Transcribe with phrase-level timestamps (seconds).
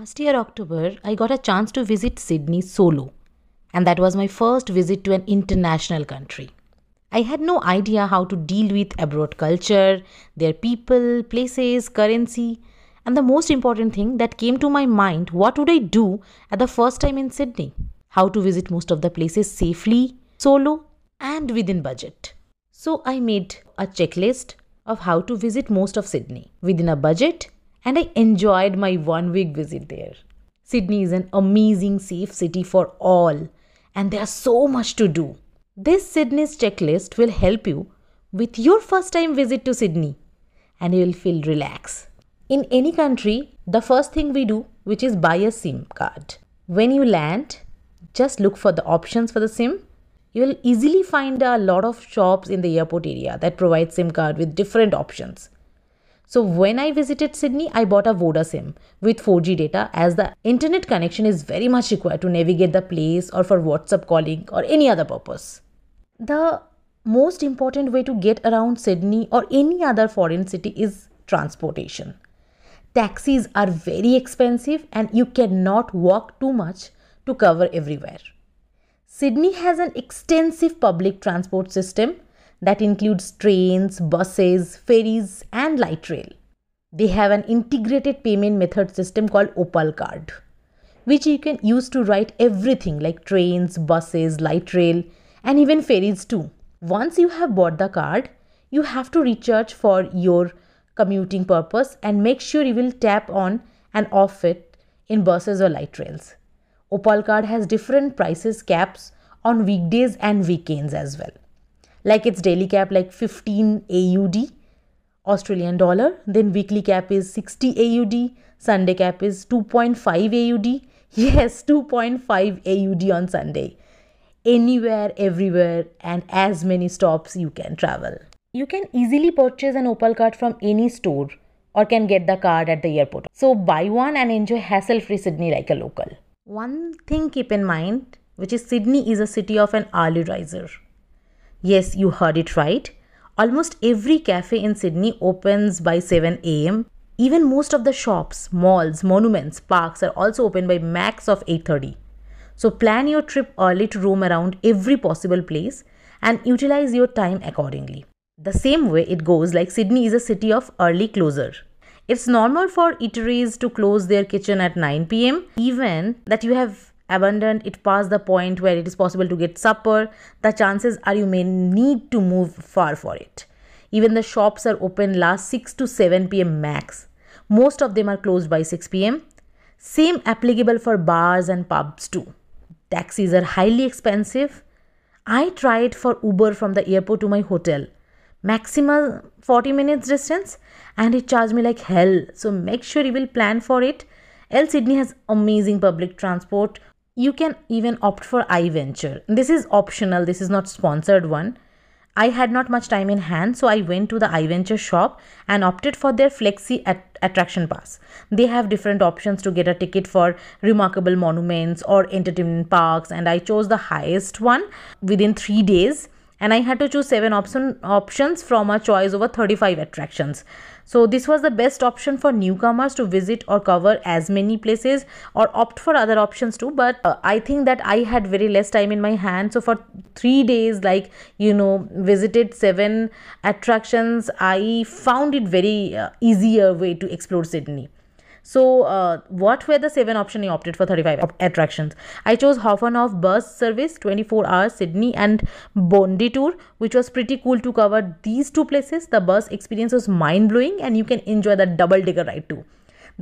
[0.00, 3.12] Last year, October, I got a chance to visit Sydney solo,
[3.74, 6.48] and that was my first visit to an international country.
[7.12, 10.02] I had no idea how to deal with abroad culture,
[10.34, 12.60] their people, places, currency,
[13.04, 16.60] and the most important thing that came to my mind what would I do at
[16.60, 17.74] the first time in Sydney?
[18.08, 20.86] How to visit most of the places safely, solo,
[21.20, 22.32] and within budget.
[22.70, 24.54] So I made a checklist
[24.86, 27.50] of how to visit most of Sydney within a budget
[27.84, 30.14] and I enjoyed my one week visit there.
[30.62, 33.48] Sydney is an amazing, safe city for all,
[33.94, 35.36] and there's so much to do.
[35.76, 37.90] This Sydney's checklist will help you
[38.32, 40.16] with your first time visit to Sydney,
[40.80, 42.08] and you will feel relaxed.
[42.48, 46.36] In any country, the first thing we do, which is buy a SIM card.
[46.66, 47.60] When you land,
[48.14, 49.82] just look for the options for the SIM.
[50.32, 54.10] You will easily find a lot of shops in the airport area that provide SIM
[54.10, 55.48] card with different options.
[56.32, 60.32] So when I visited Sydney, I bought a Voda SIM with 4G data as the
[60.44, 64.62] internet connection is very much required to navigate the place or for WhatsApp calling or
[64.62, 65.60] any other purpose.
[66.20, 66.62] The
[67.04, 72.14] most important way to get around Sydney or any other foreign city is transportation.
[72.94, 76.90] Taxis are very expensive and you cannot walk too much
[77.26, 78.20] to cover everywhere.
[79.04, 82.14] Sydney has an extensive public transport system
[82.62, 86.28] that includes trains, buses, ferries, and light rail.
[86.92, 90.32] They have an integrated payment method system called Opal Card,
[91.04, 95.02] which you can use to write everything like trains, buses, light rail,
[95.42, 96.50] and even ferries too.
[96.80, 98.28] Once you have bought the card,
[98.70, 100.52] you have to recharge for your
[100.94, 103.62] commuting purpose and make sure you will tap on
[103.94, 104.76] and off it
[105.08, 106.34] in buses or light rails.
[106.90, 109.12] Opal card has different prices caps
[109.44, 111.30] on weekdays and weekends as well
[112.04, 114.36] like its daily cap like 15 AUD
[115.26, 116.18] Australian dollar.
[116.26, 120.82] Then weekly cap is 60 AUD Sunday cap is 2.5 AUD
[121.14, 123.76] yes 2.5 AUD on Sunday.
[124.44, 128.16] Anywhere everywhere and as many stops you can travel.
[128.52, 131.28] You can easily purchase an opal card from any store
[131.74, 133.26] or can get the card at the airport.
[133.32, 136.06] So buy one and enjoy hassle free sydney like a local.
[136.44, 140.68] One thing keep in mind which is sydney is a city of an early riser
[141.62, 142.90] Yes, you heard it right.
[143.36, 146.86] Almost every cafe in Sydney opens by 7 am.
[147.18, 151.96] Even most of the shops, malls, monuments, parks are also open by max of 8:30.
[152.56, 155.84] So plan your trip early to roam around every possible place
[156.22, 158.04] and utilize your time accordingly.
[158.38, 161.52] The same way it goes like Sydney is a city of early closure.
[162.08, 166.89] It's normal for eateries to close their kitchen at 9 pm, even that you have
[167.10, 170.10] abandoned it past the point where it is possible to get supper,
[170.42, 173.44] the chances are you may need to move far for it.
[173.90, 177.08] Even the shops are open last 6 to 7 pm max.
[177.48, 179.22] Most of them are closed by 6 pm.
[179.78, 182.32] Same applicable for bars and pubs too.
[182.90, 184.62] Taxis are highly expensive.
[185.26, 187.86] I tried for Uber from the airport to my hotel.
[188.42, 190.58] Maximum 40 minutes distance
[190.96, 192.20] and it charged me like hell.
[192.34, 194.04] So make sure you will plan for it.
[194.50, 196.80] L Sydney has amazing public transport
[197.20, 199.20] you can even opt for iVenture.
[199.26, 201.58] This is optional, this is not sponsored one.
[202.16, 205.62] I had not much time in hand, so I went to the iVenture shop and
[205.62, 208.00] opted for their Flexi at- attraction pass.
[208.30, 213.28] They have different options to get a ticket for remarkable monuments or entertainment parks, and
[213.28, 214.64] I chose the highest one
[215.02, 216.08] within three days.
[216.42, 220.42] And I had to choose seven option options from a choice over 35 attractions.
[220.90, 225.04] So this was the best option for newcomers to visit or cover as many places
[225.34, 226.72] or opt for other options too.
[226.72, 229.52] But uh, I think that I had very less time in my hand.
[229.52, 229.78] So for
[230.16, 233.10] three days, like, you know, visited seven
[233.44, 237.88] attractions, I found it very uh, easier way to explore Sydney.
[238.42, 241.94] So, uh, what were the seven options you opted for 35 attractions?
[242.24, 247.60] I chose hour bus service, 24 hours Sydney and Bondi tour, which was pretty cool
[247.60, 249.06] to cover these two places.
[249.06, 252.64] The bus experience was mind blowing, and you can enjoy the double digger ride too.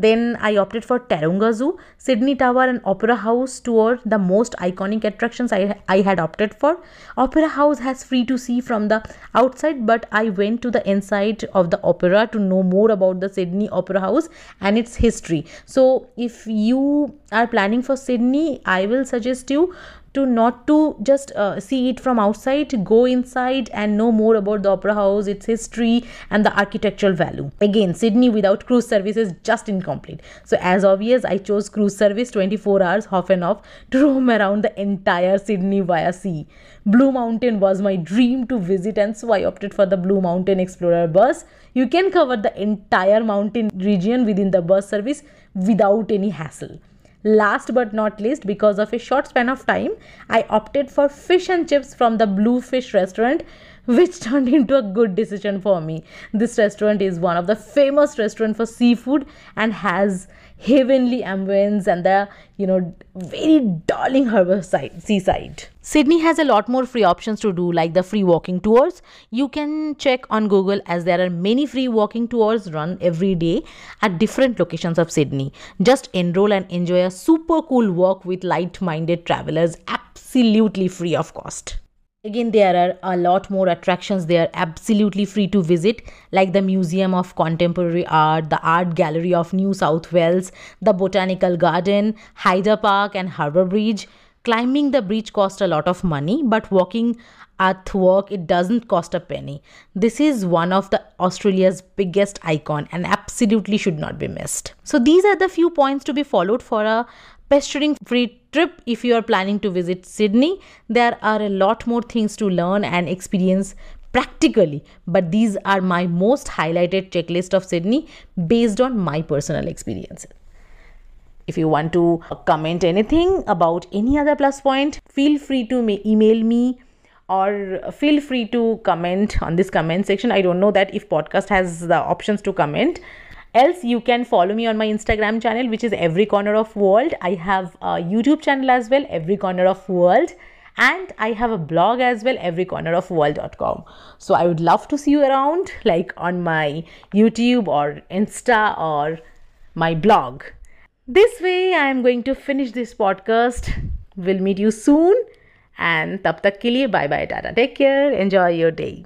[0.01, 5.03] Then I opted for Taronga Zoo, Sydney Tower and Opera House tour, the most iconic
[5.03, 6.81] attractions I, I had opted for.
[7.17, 9.03] Opera House has free to see from the
[9.35, 13.29] outside, but I went to the inside of the opera to know more about the
[13.29, 14.29] Sydney Opera House
[14.61, 15.45] and its history.
[15.67, 19.75] So if you are planning for Sydney, I will suggest you
[20.15, 24.63] to not to just uh, see it from outside go inside and know more about
[24.63, 27.51] the opera house its history and the architectural value.
[27.61, 30.21] Again sydney without cruise service is just incomplete.
[30.45, 34.63] So as obvious i chose cruise service 24 hours half and off to roam around
[34.63, 36.47] the entire sydney via sea.
[36.87, 40.61] Blue mountain was my dream to visit and so i opted for the blue mountain
[40.61, 41.45] explorer bus.
[41.75, 45.23] You can cover the entire mountain region within the bus service
[45.55, 46.79] without any hassle
[47.25, 49.91] Last but not least, because of a short span of time,
[50.31, 53.43] I opted for fish and chips from the Bluefish restaurant,
[53.89, 56.05] which turned into a good decision for me.
[56.35, 59.25] This restaurant is one of the famous restaurant for seafood
[59.57, 65.65] and has heavenly ambience and the you know very darling harbor side seaside.
[65.81, 69.01] Sydney has a lot more free options to do like the free walking tours.
[69.31, 73.63] You can check on google as there are many free walking tours run every day
[74.03, 75.51] at different locations of sydney.
[75.81, 79.77] Just enroll and enjoy a super cool walk with light-minded travelers.
[79.89, 81.79] Absolutely free of cost
[82.29, 86.61] Again, there are a lot more attractions they are absolutely free to visit, like the
[86.61, 90.53] Museum of Contemporary Art, the Art Gallery of New South Wales,
[90.83, 94.07] the Botanical Garden, Hyde Park, and Harbour Bridge.
[94.45, 97.17] Climbing the bridge costs a lot of money, but walking
[97.61, 99.63] at work it doesn't cost a penny.
[99.95, 104.75] This is one of the Australia's biggest icon and absolutely should not be missed.
[104.85, 107.07] So these are the few points to be followed for a
[107.49, 110.61] pestering free trip if you are planning to visit Sydney.
[110.89, 113.75] There are a lot more things to learn and experience
[114.13, 118.07] practically, but these are my most highlighted checklist of Sydney
[118.47, 120.31] based on my personal experiences.
[121.47, 126.43] If you want to comment anything about any other plus point, feel free to email
[126.43, 126.79] me
[127.29, 130.33] or feel free to comment on this comment section.
[130.33, 133.01] I don't know that if podcast has the options to comment
[133.63, 137.15] else you can follow me on my instagram channel which is every corner of world.
[137.21, 140.35] I have a youtube channel as well every corner of world.
[140.87, 143.83] And i have a blog as well every corner of world.com
[144.27, 146.85] so i would love to see you around like on my
[147.23, 149.19] youtube or insta or
[149.75, 150.45] my blog.
[151.19, 153.75] This way i am going to finish this podcast.
[154.17, 155.15] We'll meet you soon.
[155.79, 157.55] And tab tak ke liye bye bye tata.
[157.63, 158.11] Take care.
[158.27, 158.97] Enjoy your day